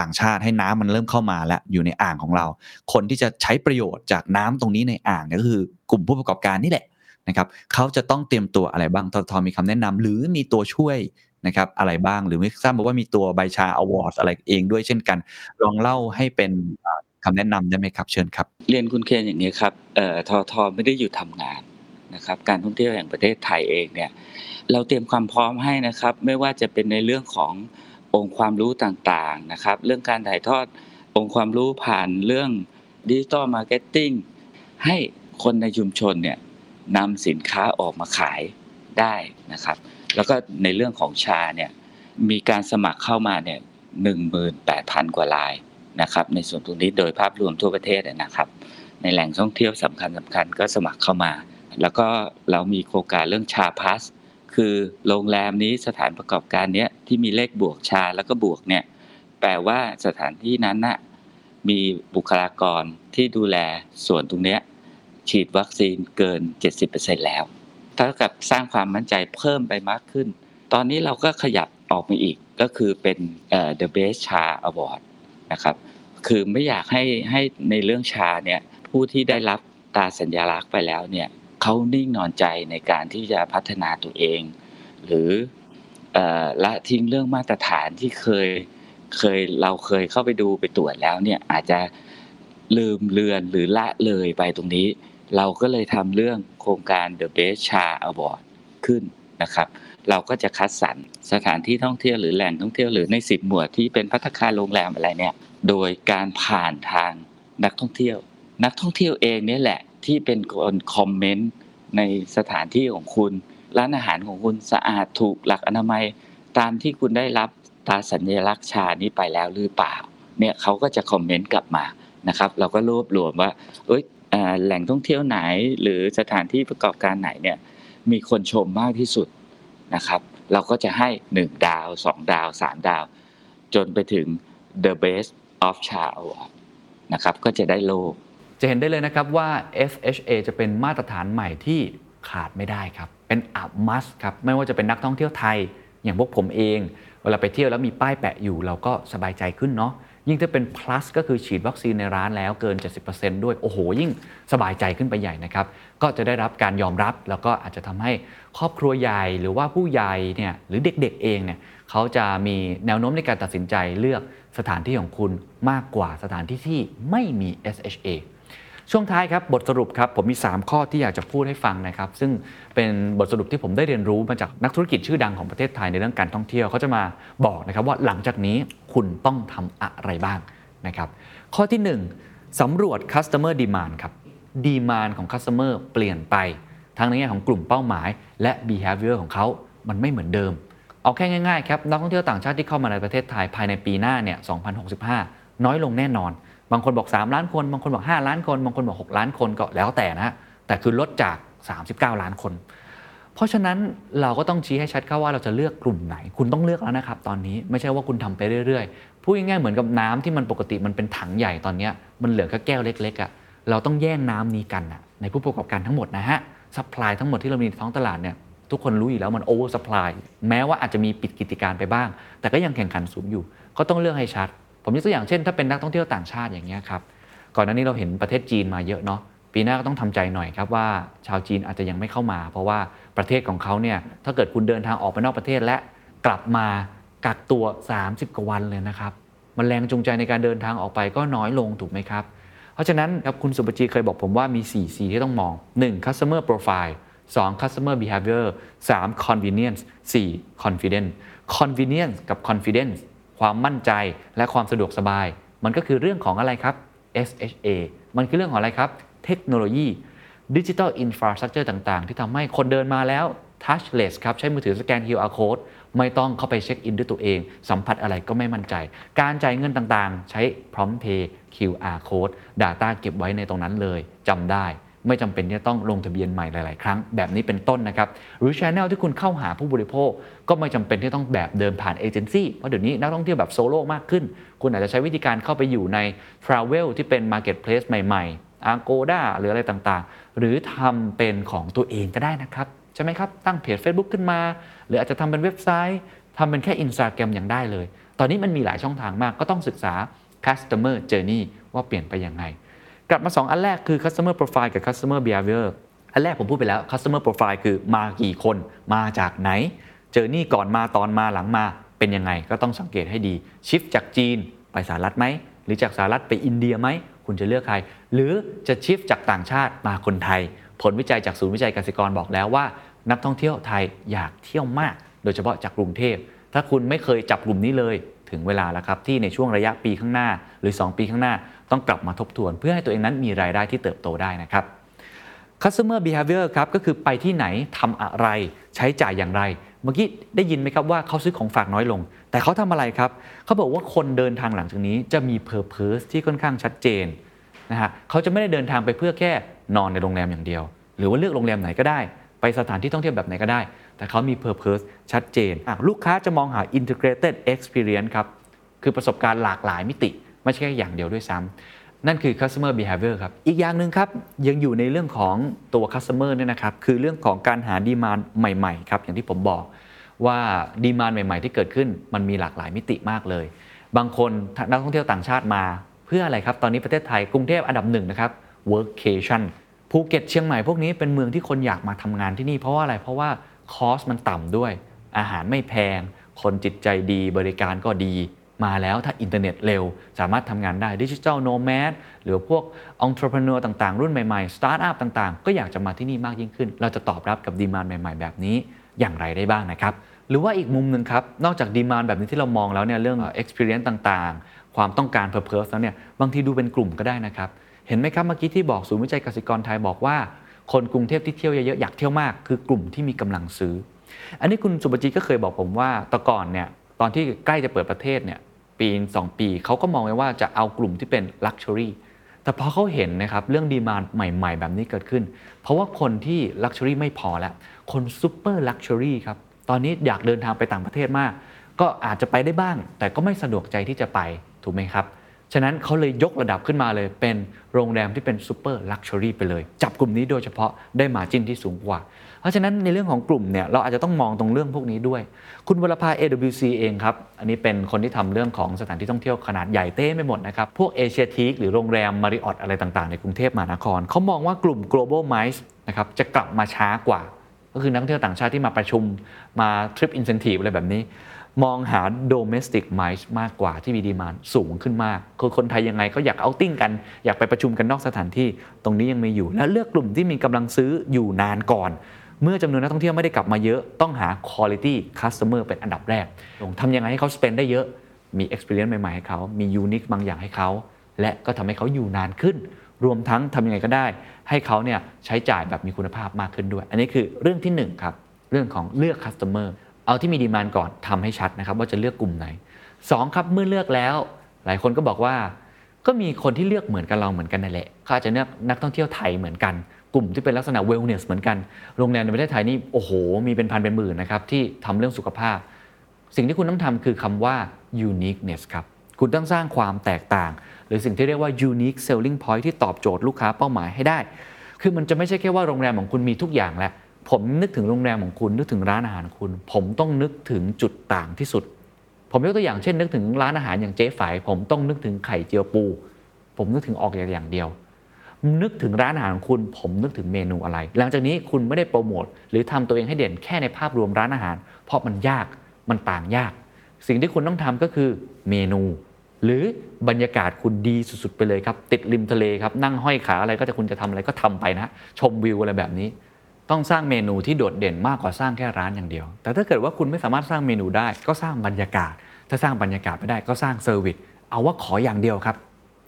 [0.00, 2.46] ต่างชาติให้น้ำมันเริ่มเข้ามาแล้วอยู่ในอ่างของเรา
[2.92, 5.60] คนที่จะใช้ประโยชน์จากน้ำตรงนี้ในอ่างก็คือ
[5.90, 6.86] กลุ่มผู้ประกอบการนี่แหละ
[7.28, 10.98] นะครับเขาจะต้องเตรียมตัวอะไรบ้างทททมีคำแนะนำหรือมีตัวช่วย
[11.46, 15.18] นะครับอะไรบ้างหรือไม่ทราบบอกว่ามีตัวใบชาอวอร์ดอะไรเองด้วยเช่นกัน
[15.62, 16.50] ลองเล่าให้เป็น
[16.86, 21.60] อ่าคำแนะนำได้ไหมครับเชิญครับ เรียนคุณเคนอย่างนี้ครับเอ่อททไม่ได้หยุดทำงาน
[22.14, 24.10] นะครับการท่องเที่ยวแห่งประเทศไทยเองเนี่ย
[24.72, 27.52] เราเตรียมความพร้อมให้นะครับ ไม่ว่าจะเป็นในเรื่องของ
[28.14, 30.66] องค์ความรู้ต่างๆนะครับ เรื่องการถ่ายทอด
[31.16, 32.50] องค์ความรู้ผ่านเรื่อง
[33.08, 34.10] digital marketing
[34.86, 34.96] ให้
[35.42, 36.38] คนในชุมชนเนี่ย
[36.96, 38.40] นำสินค้าออกมาขาย
[39.00, 39.14] ได้
[39.52, 39.76] นะครับ
[40.16, 41.70] แล้วก็ในเรื่องของ SHA เนี่ย
[42.30, 43.58] มีการสมัครเข้ามาเนี่ย
[44.02, 45.54] หนึ่งหมื่นแปดพันกว่าราย
[46.02, 48.48] นะครับ ในส่วนตรงนี้โดยภาพรวมทั่วประเทศนะครับ
[49.02, 51.32] ในแหล่งท่องเที่ยวสำคัญสำคัญก็สมัครเข้ามา
[51.80, 52.06] แล้วก็
[52.50, 54.02] เรามีโครงการเรื่อง SHA Plus
[54.54, 54.74] คือ
[55.08, 58.84] โรงแรมนี้สถานประกอบการเนี้ยที่มีเลขบวกชาแล้วก็บวกเนี่ย
[59.40, 60.98] แปลว่าสถานที่นั้นน่ะ
[61.68, 61.78] มี
[62.14, 62.82] บุคลากร
[63.14, 63.56] ที่ดูแล
[64.06, 64.60] ส่วนตรงเนี้ย
[65.28, 66.40] ฉีดวัคซีนเกิน
[66.82, 67.44] 70%แล้ว
[67.96, 70.28] เท่ากับสร้างความมั่นใจเพิ่มไปมากขึ้น
[70.72, 73.18] ตอนนี้เราก็ขยับออกมาอีกก็คือเป็น
[73.80, 75.00] The Best Cha Award
[75.52, 75.76] นะครับ
[76.26, 79.60] คือไม่อยากให้ให้ในเรื่องชาเนี่ยผู้ที่ได้รับ
[79.94, 81.28] ตราสัญลักษณ์ไปแล้วเนี่ย
[81.62, 84.40] เขานิ่งนอนใจในการที่จะพัฒนาตัวเอง
[85.06, 85.30] หรือ
[86.64, 88.48] ละทิ้งเรื่องมาตรฐานที่เคย
[89.18, 91.80] เคยเราเคยเข้าไปดูไปตรวจแล้วเนี่ยอาจจะ
[92.76, 94.86] ลืมเลือนหรือละเลยไปตรงนี้
[95.36, 98.40] เราก็เลยทำเรื่องโครงการ The Best Cha Award
[98.86, 99.02] ขึ้น
[99.42, 99.68] นะครับ
[100.08, 100.96] เราก็จะคัดสรร
[101.32, 105.34] สถานที่ท่องเที่ยวหรือแหล่งท่องเที่ยวหรือในสิบหมวดที่เป็นพัฒคารโรงแรมอะไรเนี่ย
[105.68, 107.12] โดยการผ่านทาง
[107.64, 108.18] นักท่องเที่ยว
[108.64, 111.50] นักท่องเที่ยวเองเนี่ยแหละ ที่เป็นคนคอมเมนต์
[111.96, 112.02] ใน
[112.36, 113.32] สถานที่ของคุณ
[113.76, 116.04] ร้านอาหารของคุณสะอาดถูกหลักอนามัย
[116.58, 117.48] ตามที่คุณได้รับ
[117.86, 119.94] ตราสัญลักษณ์ชานี้ไปแล้วหรือเปล่า
[120.38, 121.84] เนี่ยเขาก็จะคอมเมนต์กลับมา
[122.28, 123.50] นะครับ เราก็รวบรวมว่า
[123.86, 125.38] เอ้ยเอ่อแหล่งท่องเที่ยวไหน
[125.82, 127.58] หรือสถานที่ประกอบการไหนเนี่ย
[128.10, 129.28] มีคนชมมากที่สุด
[129.94, 130.20] นะครับ
[130.52, 133.04] เราก็จะให้หนึ่งดาวสองดาวสามดาว
[133.74, 134.26] จนไปถึง
[134.84, 135.30] the best
[135.68, 136.50] of Cha Award
[137.12, 137.92] นะครับก็จะได้โล
[138.60, 139.48] จะเห็นได้เลยนะครับว่า
[139.90, 141.80] FHA จะเป็นมาตรฐานใหม่ที่
[142.28, 145.58] ขาดไม่ได้ครับ เป็นอัพมัสครับ ไม่ว่าจะเป็นนักท่องเที่ยวไทย
[146.04, 146.80] อย่างพวกผมเอง
[147.22, 149.92] เวลาไปเที่ยวแล้วมีป้ายแปะอยู่ เราก็สบายใจขึ้นเนาะ
[150.28, 152.76] ยิ่งถ้าเป็น plus ก็คือฉีดวัคซีนในร้านแล้วเกิน
[153.10, 154.10] 70%ด้วย โอ้โห ยิ่ง
[154.52, 155.66] สบายใจขึ้นไปใหญ่นะครับ
[156.02, 158.12] ก็จะได้รับการยอมรับ แล้วก็อาจจะทำให้
[158.58, 161.58] ครอบครัวใหญ่ หรือว่าผู้ใหญ่เนี่ย หรือเด็กๆ เองเนี่ย
[161.90, 164.22] เขาจะมีแนวโน้มในการตัดสินใจเลือก
[164.58, 165.30] สถานที่ของคุณ
[165.70, 168.08] มากกว่าสถานที่ที่ไม่มี SHA
[168.92, 172.30] ช่วงท้ายครับบทสรุปครับผมมี 3 ข้อที่อยากจะพูดให้ฟังนะครับ ซึ่ง
[172.74, 177.02] เป็นบทสรุปที่ผมได้เรียนรู้มาจากนักธุรกิจชื่อดังของประเทศไทยในเรื่องการท่องเที่ยวเขาจะมา
[177.46, 178.56] บอกนะครับว่าหลังจากนี้
[178.94, 180.38] คุณต้องทำอะไรบ้าง
[180.86, 181.08] นะครับ
[181.54, 181.80] ข้อที่
[182.24, 184.12] 1สำรวจ customer demand ครับ
[184.66, 186.36] ดีมานของ customer เปลี่ยนไป
[186.98, 188.08] ทั้งในแง่ของกลุ่มเป้าหมาย
[188.42, 189.46] และ behavior ของเขา
[189.88, 190.52] มันไม่เหมือนเดิม
[191.02, 194.38] เอาแค่ง่ายๆครับนักท่องเที่ยวต่างชาติที่เข้ามาในประเทศไทยภายในปีหน้าเนี่ย
[195.00, 196.32] 2065 น้อยลงแน่นอน
[196.72, 200.32] บางคนบอก 3 ล้านคน บางคนบอก 5 ล้านคน บางคนบอก 6 ล้านคนก็แล้วแต่นะ
[200.66, 201.36] แต่คือลดจาก
[201.78, 202.52] 39 ล้านคน
[203.34, 203.78] เพราะฉะนั้น
[204.20, 211.88] เราก็ต้องชี้ให้ชัดเข้าว่าเราจะเลือกกลุ่มไหน คุณต้องเลือกแล้วนะครับ ตอนนี้ไม่ใช่ว่าคุณทำไปเรื่อยๆ พูดง่ายๆเหมือนกับน้ำที่มันปกติมันเป็นถังใหญ่ตอนนี้
[212.22, 213.30] มันเหลือแค่แก้วเล็กๆอะ่ะ
[213.70, 216.38] เราต้องแย่งน้ำนี้กันอะในผู้ประกอบการทั้งหมดนะฮะ
[216.76, 218.36] supply ทั้งหมดที่เรามีในท้องตลาดเนี่ย
[218.70, 220.08] ทุกคนรู้อยู่แล้วมัน oversupply
[220.48, 222.08] แม้ว่าอาจจะมีปิดกิจการไปบ้าง
[222.40, 223.42] แต่ก็ยังแข่งขันสูงอยู่
[223.76, 224.48] ก็ต้องเลือกให้ชัด
[224.84, 227.02] ผมยกตัวอย่างเช่นถ้าเป็นนักท่องเที่ยวต่างชาติอย่างเงี้ยครับ
[227.56, 229.20] ก่อนหน้านี้เราเห็นประเทศจีนมาเยอะเนาะ
[229.54, 230.86] ปีหน้าก็ต้องทำใจหน่อยครับว่า
[231.26, 232.78] ชาวจีนอาจจะยังไม่เข้ามา เพราะว่า
[233.16, 235.76] ประเทศของเขาเนี่ยถ้าเกิดคุณเดินทางออกไปนอกประเทศและ
[236.26, 236.66] กลับมา
[237.26, 237.64] กักตัว
[238.00, 239.12] 30 กว่าวันเลยนะครับ
[239.58, 242.24] มันแรงจูงใจในการเดินทางออกไปก็น้อยลงถูกไหมครับ
[242.74, 246.06] เพราะฉะนั้นครับคุณศุภจีเคยบอกผมว่ามี 4 C ที่ต้องมอง 1.
[246.06, 246.94] customer profile
[247.30, 247.60] 2.
[247.60, 248.44] customer behavior
[248.88, 249.24] 3.
[249.24, 249.80] convenience
[250.22, 250.62] 4.
[250.62, 251.10] confidence
[251.56, 252.98] convenience กับ confidence
[253.40, 253.92] ความมั่นใจ
[254.36, 255.26] และความสะดวกสบาย
[255.64, 256.74] มันก็คือเรื่องของอะไรครับ
[257.28, 257.68] SHA
[258.16, 258.90] มันคือเรื่องของอะไรครับ
[259.24, 259.86] เทคโนโลยี
[260.56, 263.24] digital infrastructure ต่างๆ ที่ทำให้คนเดินมาแล้ว
[263.64, 265.60] touchless ครับ ใช้มือถือสแกน QR code
[265.98, 267.38] ไม่ต้องเข้าไปเช็คอินด้วยตัวเอง
[267.70, 268.74] สัมผัสอะไรก็ไม่มั่นใจ
[269.20, 270.40] การจ่ายเงินต่างๆ ใช้
[270.74, 271.22] prompt pay
[271.54, 272.32] QR code
[272.62, 274.66] Data เก็บไว้ในตรงนั้นเลยจำได้
[275.06, 278.08] ไม่จำเป็นที่จะต้องลงทะเบียนใหม่หลาย ๆ ครั้งแบบนี้เป็นต้นนะครับ
[278.40, 280.10] หรือ Channel ที่คุณเข้าหาผู้บริโภค
[280.48, 284.24] ก็ไม่จำเป็นที่ต้องแบบเดินผ่านเอเจนซี่เพราะเดี๋ยวนี้นักท่องเที่ยวแบบโซโล่มากขึ้น
[284.62, 285.98] คุณอาจจะใช้วิธีการเข้าไปอยู่ใน
[286.44, 294.40] Travel ที่เป็น Marketplace ใหม่ๆ Agoda หรืออะไรต่างๆ หรือทำเป็นของตัวเองก็ได้นะครับใช่ไหมครับตั้งเพจ Facebook ขึ้นมา
[294.86, 296.00] หรืออาจจะทำเป็นเว็บไซต์
[296.38, 297.86] ทำเป็นแค่ Instagram อย่างได้เลย
[298.18, 299.94] ตอนนี้มันมีหลายช่องทางมากก็ต้องศึกษา
[300.46, 301.40] customer journey
[301.74, 302.44] ว่าเปลี่ยนไปยังไง
[303.10, 305.66] กลับมา 2 อันแรกคือ customer profile กับ customer behavior
[306.12, 308.56] อันแรกผมพูดไปแล้ว customer profile คือมากี่คน
[308.94, 309.50] มาจากไหน
[310.12, 311.64] เจอนี่ก่อนมาตอนมาหลังมา
[311.98, 313.34] เป็นยังไง ก็ต้องสังเกตให้ดี
[313.68, 314.36] ชิฟจากจีน
[314.72, 315.24] ไปสหรัฐไหม
[315.64, 316.88] หรือจากสหรัฐไปอินเดียไหม
[317.26, 317.76] คุณจะเลือกใคร
[318.14, 318.32] หรือ
[318.68, 320.40] จะชิฟจากต่างชาติมาคนไทย
[320.82, 322.64] ผลวิจัยจากศูนย์วิจัยเกษตรกรบอกแล้วว่า
[323.10, 323.82] นักท่องเที่ยวไทย
[324.12, 326.16] อยากเที่ยวมาก โดยเฉพาะจากกรุงเทพ
[326.52, 327.96] ถ้าคุณไม่เคยจับกลุ่มนี้เลย
[328.30, 330.28] ถึงเวลาแล้วครับที่ในช่วงระยะปีข้างหน้า
[330.60, 331.34] หรือ 2 ปีข้างหน้า
[331.70, 334.64] ต้องกลับมาทบทวน เพื่อให้ตัวเองนั้นมีรายได้ที่เติบโตได้นะครับ
[335.62, 337.46] customer behavior ครับก็คือไปที่ไหน
[337.78, 338.26] ทำอะไร
[338.76, 339.42] ใช้จ่ายอย่างไร
[339.82, 340.06] เมื่อกี้
[340.36, 343.10] ได้ยินไหมครับว่าเขาซื้อของฝากน้อยลง แต่เขาทำอะไรครับ
[343.44, 347.06] เขาบอกว่าคนเดินทางหลังจากนี้จะมี purpose ที่ค่อนข้างชัดเจน
[347.70, 349.32] นะฮะเขาจะไม่ได้เดินทางไปเพื่อแค่
[349.76, 350.62] นอนในโรงแรมอย่างเดียว
[350.98, 352.00] หรือว่าเลือกโรงแรมไหนก็ได้
[352.40, 353.60] ไปสถานที่ท่องเที่ยวแบบไหนก็ได้
[353.96, 355.54] แต่เขามี purpose ชัดเจน
[355.88, 358.26] ลูกค้าจะมองหา integrated experience ครับ
[358.82, 360.10] คือประสบการณ์หลากหลายมิติ
[360.44, 364.08] ไม่ใช่แค่อย่างเดียวด้วยซ้ำนั่นคือ customer behavior ครับ อีกอย่างหนึ่งครับ
[364.48, 365.36] ยังอยู่ในเรื่องของ
[365.74, 369.64] ตัว customer เนี่ยนะครับ คือเรื่องของการหาดีมานใหม่ๆครับ อย่างที่ผมบอก
[370.26, 370.38] ว่า
[370.84, 373.44] demand ใหม่ๆ ที่เกิดขึ้นมันมีหลากหลายมิติมากเลย
[373.96, 374.30] บางคน
[374.70, 375.64] นักท่องเที่ยวต่างชาติมา
[376.06, 378.30] เพื่ออะไรครับ ตอนนี้ประเทศไทยกรุงเทพอันดับหนึ่งนะครับ
[378.72, 379.42] workcation
[379.90, 383.28] ภูเก็ตเชียงใหม่พวกนี้เป็นเมืองที่คนอยากมาทำงานที่นี่เพราะว่าอะไร เพราะว่า
[383.74, 384.72] cost มันต่ำด้วย
[385.18, 386.00] อาหารไม่แพง
[386.42, 388.14] คนจิตใจดีบริการก็ดี
[388.64, 389.82] มาแล้วถ้าอินเทอร์เน็ตเร็ว
[390.18, 391.92] สามารถทำงานได้ digital nomad
[392.24, 392.62] หรือพวก
[393.02, 398.56] องค์ประกอบต่างๆ รุ่นใหม่ๆสตาร์ทอัพต่างๆ ก็อยากจะมาที่นี่มากยิ่งขึ้น เราจะตอบรับกับ demand ใหม่ๆ แบบนี้
[399.00, 399.94] อย่างไรได้บ้างนะครับ
[400.28, 407.48] หรือว่าอีกมุมหนึ่งครับ นอกจากดีมานแบบนี้ที่เรามองแล้วเนี่ยเรื่อง experience ต่างๆ ความต้องการ purpose แล้วเนี่ยบางทีดูเป็นกลุ่มก็ได้นะครับ
[407.88, 410.16] เห็นไหมครับเมื่อกี้ที่บอกศูนย์วิจัยเกษตรกรไทยบอกว่า
[410.72, 413.74] คนกรุงเทพที่เที่ยวเยอะๆอยากเที่ยวมากคือกลุ่มที่มีกำลังซื้อ
[414.40, 416.68] อันนี้คุณสุบจีก็เคยบอกผมว่าแต่ก่อนเนี่ย
[417.00, 418.38] ตอนที่ใกล้จะเปิดประเทศเนี่ย
[418.80, 421.88] ปีสองปี เขาก็มองไว้ว่าจะเอากลุ่มที่เป็น Luxury
[422.42, 425.22] แต่พอเขาเห็นนะครับเรื่องดีมานใหม่ ๆ แบบนี้เกิดขึ้น
[425.62, 427.54] เพราะว่าคนที่ Luxury ไม่พอแล้ว
[427.92, 429.36] คน super luxury ครับ
[429.68, 431.32] ตอนนี้อยากเดินทางไปต่างประเทศมาก
[431.80, 434.20] ก็อาจจะไปได้บ้าง แต่ก็ไม่สะดวกใจที่จะไป
[434.64, 435.06] ถูกไหมครับ
[435.52, 437.36] ฉะนั้นเขาเลยยกระดับขึ้นมาเลย เป็น
[437.74, 441.98] โรงแรมที่เป็น super luxury ไปเลย จับกลุ่มนี้โดยเฉพาะได้ margin ที่สูงกว่า
[442.41, 445.21] เพราะฉะนั้นในเรื่องของกลุ่มเนี่ยเราอาจจะต้องมองตรงเรื่องพวกนี้ด้วย
[445.67, 457.21] คุณวรภา AWC เองครับ อันนี้เป็นคนที่ทำเรื่องของสถานที่ท่องเที่ยวขนาดใหญ่เต้ไปหมดนะครับ พวกเอเชียทีคหรือโรงแรมมาริออตอะไรต่างๆ ในกรุงเทพมหานคร เขามองว่ากลุ่ม global mice นะครับจะกลับมาช้ากว่า
[457.73, 459.03] ก็คือนักท่องเที่ยวต่างชาติที่มาประชุม
[459.59, 461.01] มาทริปอินเซนティブอะไรแบบนี้
[461.63, 462.01] มองหา
[462.33, 466.91] domestic mice มากกว่าที่มีดีมานสูงขึ้นมาก คือคนไทยยังไงก็อยากเอาติ้งกัน
[467.25, 468.47] อยากไปประชุมกันนอกสถานที่
[468.83, 471.91] ตรงนี้ยังมีอยู่ และเลือกกลุ่มที่มีกำลังซื้ออยู่นานก่อน
[472.42, 476.26] เมื่อจำนวนนักท่องเที่ยวไม่ได้กลับมาเยอะต้องหา quality customer เป็นอันดับแรก
[476.80, 477.84] ทำยังไงให้เขา spend ได้เยอะ
[478.38, 480.68] มี experience ใหม่ๆให้เขามี unique บางอย่างให้เขา
[481.20, 482.56] และก็ทำให้เขาอยู่นานขึ้น
[483.04, 484.06] รวมทั้งทำยังไงก็ได้
[484.48, 488.14] ให้เขาเนี่ยใช้จ่ายแบบมีคุณภาพมากขึ้นด้วย อันนี้คือเรื่องที่1ครับ
[488.50, 489.74] เรื่องของเลือก cluster
[490.06, 492.46] เอาที่มี demand ก่อนทำให้ชัดนะครับว่าจะเลือกกลุ่มไหน
[492.90, 494.16] 2 ครับเมื่อเลือกแล้ว
[494.66, 495.34] หลายคนก็บอกว่า
[496.06, 499.74] ก็มีคนที่เลือกเหมือนกับเราเหมือนกันนั่นแหละเขาอาจจะเลือกนักท่องเที่ยวไทยเหมือนกัน
[500.14, 501.56] กลุ่มที่เป็นลักษณะ wellness เหมือนกัน
[501.98, 503.10] โรงแรมในประเทศไทยนี่โอ้โห
[503.46, 505.58] มีเป็นพันเป็นหมื่นนะครับที่ทำเรื่องสุขภาพ
[506.36, 507.56] สิ่งที่คุณต้องทำคือคำว่า
[508.08, 508.84] uniqueness ครับ
[509.20, 510.50] คุณต้องสร้างความแตกต่าง
[510.86, 514.18] หรือสิ่งที่เรียกว่า unique selling point ที่ตอบโจทย์ลูกค้าเป้าหมายให้ได้
[514.80, 516.92] คือมันจะไม่ใช่แค่ว่าโรงแรมของคุณมีทุกอย่างแหละ
[517.30, 521.64] ผมนึกถึงโรงแรมของคุณนึกถึงร้านอาหารคุณ ผมต้องนึกถึงจุดต่างที่สุด
[522.32, 525.84] ผมยกตัวอย่างเช่น นึกถึงร้านอาหารอย่างเจ๊ฝายผมต้องนึกถึงไข่เจียวปู
[526.56, 527.68] ผมนึกถึงออกอย่างเดียว
[528.62, 535.46] นึกถึงร้านอาหารของคุณ ผมนึกถึงเมนูอะไร หลังจากนี้คุณไม่ได้โปรโมทหรือทำตัวเองให้เด่นแค่ในภาพรวมร้านอาหาร เพราะมันยาก
[535.90, 536.52] มันต่างยาก
[537.06, 538.08] สิ่งที่คุณต้องทำก็คือ
[538.50, 538.82] เมนู
[539.44, 539.62] หรือ
[540.08, 546.08] บรรยากาศคุณดีสุดๆไปเลยครับ ติดริมทะเลครับนั่งห้อยขาอะไรก็จะคุณจะทำอะไรก็ทำไปนะ ชมวิวอะไรแบบนี้
[546.70, 552.12] ต้องสร้างเมนูที่โดดเด่นมากกว่าสร้างแค่ร้านอย่างเดียว แต่ถ้าเกิดว่าคุณไม่สามารถสร้างเมนูได้ ก็สร้างบรรยากาศ
[552.50, 554.16] ถ้าสร้างบรรยากาศไม่ได้ก็สร้าง service
[554.50, 555.56] เอาว่าขออย่างเดียวครับ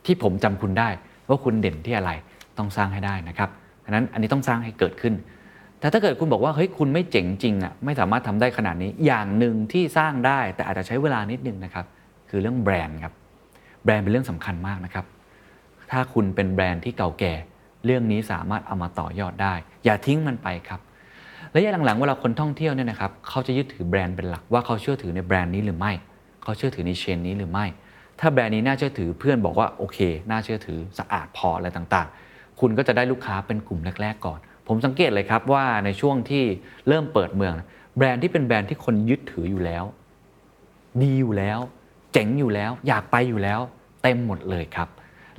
[0.07, 0.88] ที่ผมจำคุณได้
[1.33, 2.11] ว่าคุณเด่นที่อะไร
[2.59, 3.51] ต้องสร้างให้ได้นะครับ
[3.85, 5.14] ดังนั้นอันนี้ต้องสร้างให้เกิดขึ้น
[5.81, 11.87] แต่ถ้าเกิดคุณบอกว่าเฮ้ยคุณไม่เจ๋งจริงอะไม่สามารถทำได้ขนาดนี้อย่างหนึ่งที่สร้างได้ แต่อาจจะใช้เวลานิดนึงนะครับ
[12.31, 13.12] คือเรื่องแบรนด์ครับ
[13.85, 15.05] แบรนด์เป็นเรื่องสำคัญมากนะครับ
[15.90, 17.33] ถ้าคุณเป็นแบรนด์ที่เก่าแก่
[17.85, 20.81] เรื่องนี้สามารถเอามาต่อยอดได้ อย่าทิ้งมันไปครับ
[21.55, 25.92] ระยะหลังๆเวลาคนท่องเที่ยวเนี่ยนะครับเขาจะยึดถือแบรนด์เป็นหลักว่าเขาเชื่อถือในแบรนด์นี้หรือไม่
[26.42, 27.66] เขาเชื่อถือในเชนนี้หรือไม่
[28.22, 29.98] ถ้าแบรนด์นี้น่าเชื่อถือเพื่อนบอกว่าโอเค
[30.30, 36.44] น่าเชื่อถือสะอาดพออะไรต่างๆ คุณก็จะได้ลูกค้าเป็นกลุ่มแรก ๆ ก่อน ผมสังเกตเลยครับว่าในช่วงที่
[36.88, 37.54] เริ่มเปิดเมือง
[37.96, 39.85] แบรนด์ที่เป็นแบรนด์ที่คนยึดถืออยู่แล้ว
[41.02, 41.58] ดีอยู่แล้ว
[42.12, 43.61] เจ๋งอยู่แล้ว อยากไปอยู่แล้ว
[44.02, 44.88] เต็มหมดเลยครับ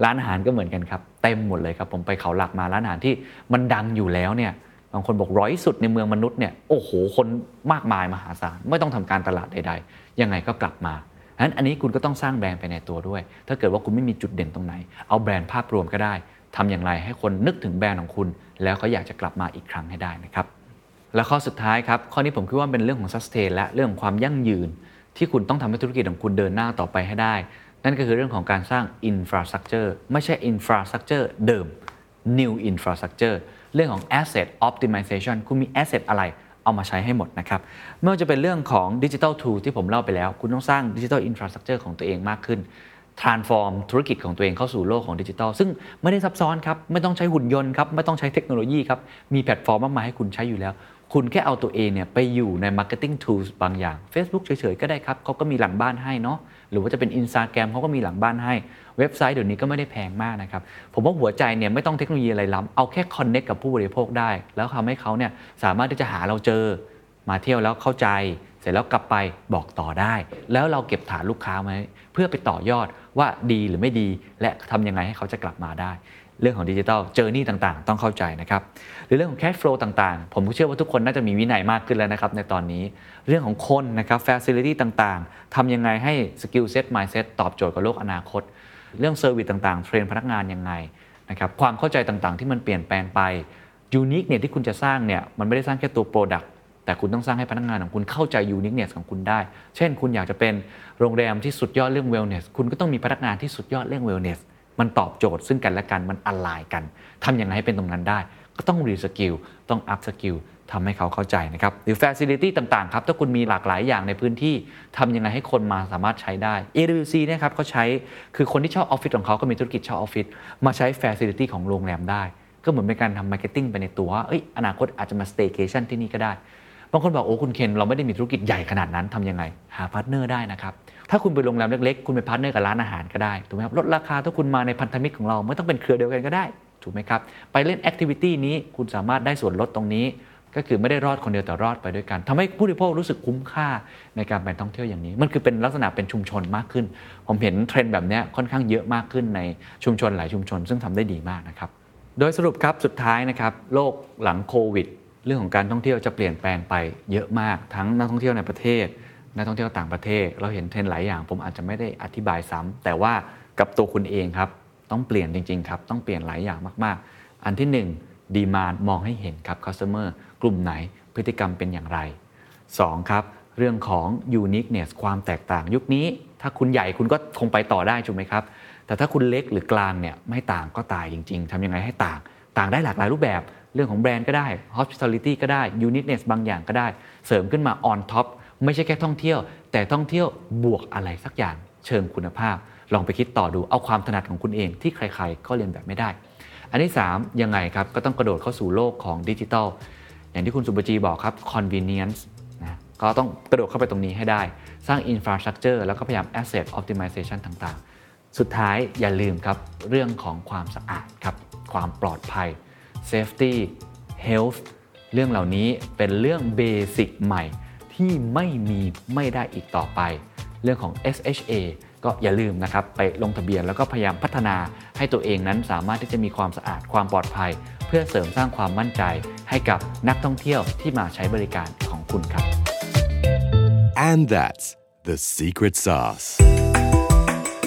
[0.04, 3.14] ร้านอาหารก็เหมือนกันครับ เต็มหมดเลยครับ ผมไปเขาหลักมาร้านอาหารที่
[3.54, 4.52] มันดังอยู่แล้วเนี่ย
[4.94, 7.28] บางคนบอกร้อยสุดในเมืองมนุษย์เนี่ยโอ้โหคน
[7.72, 10.94] มากมายมหาศาลไม่ต้องทำการตลาดใด ๆ ยังไงก็กลับมา
[11.42, 14.74] นั้นอันนี้คุณก็ต้องสร้างแบรนด์ไปในตัวด้วย ถ้าเกิดว่าคุณไม่มีจุดเด่นตรงไหน
[15.10, 16.14] เอาแบรนด์ภาพรวมก็ได้
[16.56, 18.28] ทำอย่างไรให้คนนึกถึงแบรนด์ของคุณ
[18.64, 20.46] แล้วเขาอยากจะกลับมาอีกครั้งให้ได้นะครับ
[21.16, 24.70] และข้อสุดท้ายครับ ข้อนี้ผมคิดว่าเป็นเรื่องของ sustain และเรื่องของความยั่งยืน
[25.18, 27.36] ที่คุณต้องทำให้ธุรกิจของคุณเดินหน้าต่อไปให้ได้
[27.84, 31.66] นั่นก็คือเรื่องของการสร้าง infrastructure ไม่ใช่ infrastructure เดิม
[32.40, 33.36] new infrastructure
[33.76, 36.24] เรื่องของ asset optimization คุณมี asset อะไร
[36.64, 37.62] เอามาใช้ให้หมดนะครับ
[38.00, 42.60] ไม่ว่าจะเป็นเรื่องของ digital tool ที่ผมเล่าไปแล้ว คุณต้องสร้าง digital infrastructure ของตัวเองมากขึ้น
[43.22, 45.70] transform ธุรกิจของตัวเองเข้าสู่โลกของดิจิทัลซึ่ง
[46.02, 49.00] ไม่ได้ซับซ้อนครับ ไม่ต้องใช้หุ่นยนต์ครับ ไม่ต้องใช้เทคโนโลยีครับ
[49.34, 50.74] มีแพลตฟอร์มมากมายให้คุณใช้อยู่แล้ว
[51.14, 56.38] คุณแค่เอาตัวเองเนี่ยไปอยู่ใน marketing tools บางอย่าง Facebook เฉยๆ ก็ได้ครับเขาก็มีหลังบ้านให้เนาะ
[56.74, 58.54] หรือว่าจะเป็น Instagram เขาก็มีหลังบ้านให้
[58.98, 60.62] เว็บไซต์เดี๋ยวนี้ก็ไม่ได้แพงมากนะครับ
[60.94, 65.32] ผมว่าหัวใจเนี่ยไม่ต้องเทคโนโลยีอะไรล้ำเอาแค่ connect กับผู้บริโภคได้ แล้วทำให้เขาเนี่ย
[65.64, 66.64] สามารถที่จะหาเราเจอ
[67.30, 68.08] มาเที่ยวแล้วเข้าใจ
[68.62, 69.16] เสร็จแล้วกลับไป
[69.54, 70.14] บอกต่อได้
[70.54, 71.78] แล้วเราเก็บฐานลูกค้าไว้
[72.14, 72.88] เพื่อไปต่อยอด
[73.20, 74.08] ว่าดีหรือไม่ดี
[74.42, 75.92] และทำยังไงให้เขาจะกลับมาได้
[76.42, 78.62] เรื่องของ digital journey ต่างๆ ต้องเข้าใจนะครับ
[79.08, 82.84] หรือเรื่องของ cash flow ต่างๆ ผมเชื่อว่าทุกคนน่าจะมีวินัยมากขึ้นแล้วนะครับในตอนนี้
[83.28, 88.42] เรื่องของคนนะครับ facility ต่างๆทำยังไงให้ skill set mindset ตอบโจทย์กับโลกอนาคต
[89.00, 90.72] เรื่อง service ต่างๆ train พนักงานยังไง
[91.30, 93.22] นะครับความเข้าใจต่างๆ ที่มันเปลี่ยนแปลงไป
[93.94, 96.50] unique เนี่ยที่คุณจะสร้างเนี่ยมันไม่ได้สร้างแค่ตัว product
[96.86, 99.40] แต่คุณต้องสร้างให้พนักงานของคุณเข้าใจ uniqueness ของคุณได้
[99.76, 100.54] เช่น คุณอยากจะเป็น
[101.00, 104.40] โรงแรมที่สุดยอดเรื่อง wellness คุณก็ต้องมีพนักงานที่สุดยอดเรื่อง wellness
[104.80, 106.84] มันตอบโจทย์ซึ่งกันและกันมัน align กัน
[107.24, 108.20] ทำอย่างไรให้เป็นตรงนั้นได้
[108.58, 109.34] ก็ต้อง reskill
[109.70, 110.36] ต้อง upskill
[110.72, 114.56] ทำให้เขาเข้าใจนะครับหรือ Facility ต่างๆครับถ้าคุณมีหลากหลายอย่างในพื้นที่
[114.98, 117.84] ทำยังไงให้คนมาสามารถใช้ได้ AWC เนี่ยครับเขาใช้
[118.36, 120.26] คือคนที่เช่าออฟฟิศของเขาก็มีธุรกิจเช่าออฟฟิศ
[120.66, 122.24] มาใช้ Facility ของโรงแรมได้
[122.64, 124.24] ก็เหมือนเป็นการทำ marketing ไปในตัวว่า
[124.58, 126.32] อนาคตอาจจะมา Staycation ที่นี่ก็ได้
[126.94, 129.44] บางคนบอกโอ้คุณเคนเราไม่ได้มีธุรกิจใหญ่ขนาดนั้นทำยังไง
[129.76, 130.74] หา partner ได้นะครับ
[131.10, 136.44] ถ้าคุณไปโรงแรมเล็กๆ คุณไป partner กับร้านอาหารก็ได้ถูกไหมครับลดราคาถ้าคุณมาในพันธมิตรของเราไม่ต้องเป็นเครือเดียวกันก็ได้
[136.84, 140.06] ถูกไหมครับไปเล่น activity นี้คุณสามารถได้ส่วนลดตรงนี้
[140.56, 143.68] ก็คือไม่ได้รอดคนเดียวแต่รอดไปด้วยกันทำให้ผู้บริโภครู้สึกคุ้มค่า
[144.18, 146.86] ในการไปท่องเที่ยวอย่างนี้ มันคือเป็นลักษณะเป็นชุมชนมากขึ้น
[147.28, 149.42] ผมเห็นเทรนด์แบบนี้ค่อนข้างเยอะมากขึ้นใน
[149.84, 151.70] ชุมชนหลายชุมชน ซึ่งทำได้ดีมากนะครับ
[152.20, 154.88] โดยสรุปครับสุดท้ายนะครับโลกหลังโควิด
[155.26, 156.74] เรื่องของการท่องเที่ยวจะเปลี่ยนแปลงไป
[157.12, 158.86] เยอะมากทั้งนักท่องเที่ยวในประเทศ
[159.36, 163.14] นักท่องเที่ยวต่างประเทศ เราเห็นเทรนด์หลายอย่าง ผมอาจจะไม่ได้อธิบายซ้ำแต่ว่า
[163.60, 164.50] กับตัวคุณเองครับ
[164.92, 170.74] ต้องเปลี่ยนจริงๆครับ ต้องเปลี่ยนหลายอย่างมากๆ อันที่ 1 demand มองให้เห็นครับ clusterกลุ่มไหน
[171.14, 172.00] พฤติกรรมเป็นอย่างไร
[172.56, 173.10] 2.
[173.10, 173.24] ครับ
[173.58, 174.08] เรื่องของ
[174.42, 176.06] uniqueness ความแตกต่างยุคนี้
[176.42, 178.44] ถ้าคุณใหญ่คุณก็คงไปต่อได้ถูกไหมครับ
[178.86, 182.20] แต่ถ้าคุณเล็กหรือกลางเนี่ยไม่ต่างก็ตายจริง ๆทำยังไงให้ต่าง
[182.58, 183.42] ต่างได้หลากหลายรูปแบบ
[183.76, 186.88] เรื่องของแบรนด์ก็ได้ hospitality ก็ได้ uniqueness บางอย่างก็ได้
[187.28, 188.28] เสริมขึ้นมา on top
[188.64, 189.40] ไม่ใช่แค่ท่องเที่ยว
[189.72, 190.28] แต่ท่องเที่ยว
[190.64, 191.56] บวกอะไรสักอย่าง
[191.86, 192.56] เชิงคุณภาพ
[192.94, 196.10] ลองไปคิดต่อดูเอาความถนัดของคุณเองที่ใครๆก็เรียนแบบไม่ได้
[196.72, 199.68] อันที่ 3 ยังไงครับ ก็ต้องกระโดดเข้าสู่โลกของดิจิทัล
[200.32, 202.20] อย่างที่คุณสุบจีบอกครับ convenience
[202.62, 204.42] นะก็ต้องกระโดดเข้าไปตรงนี้ให้ได้
[204.88, 209.58] สร้าง infrastructure แล้วก็พยายาม asset optimization ต่างๆ สุดท้ายอย่าลืมครับ
[209.90, 211.36] เรื่องของความสะอาดครับ
[211.74, 212.50] ความปลอดภัย
[213.12, 213.54] safety
[214.28, 214.58] health
[215.14, 216.62] เรื่องเหล่านี้เป็นเรื่องเบ
[216.98, 217.44] สิกใหม่
[217.96, 218.82] ที่ไม่มี
[219.16, 220.02] ไม่ได้อีกต่อไป
[220.64, 221.54] เรื่องของ SHA
[222.04, 224.56] ก็อย่าลืมนะครับ ไปลงทะเบียนแล้วก็พยายามพัฒนา
[224.98, 227.52] ให้ตัวเองนั้นสามารถที่จะมีความสะอาดความปลอดภัย
[227.88, 229.04] เพื่อเสริมสร้างความมั่นใจ
[229.50, 232.46] ให้กับนักท่องเที่ยวที่มาใช้บริการของคุณครับ
[234.10, 234.66] And that's
[235.10, 236.28] the secret sauce.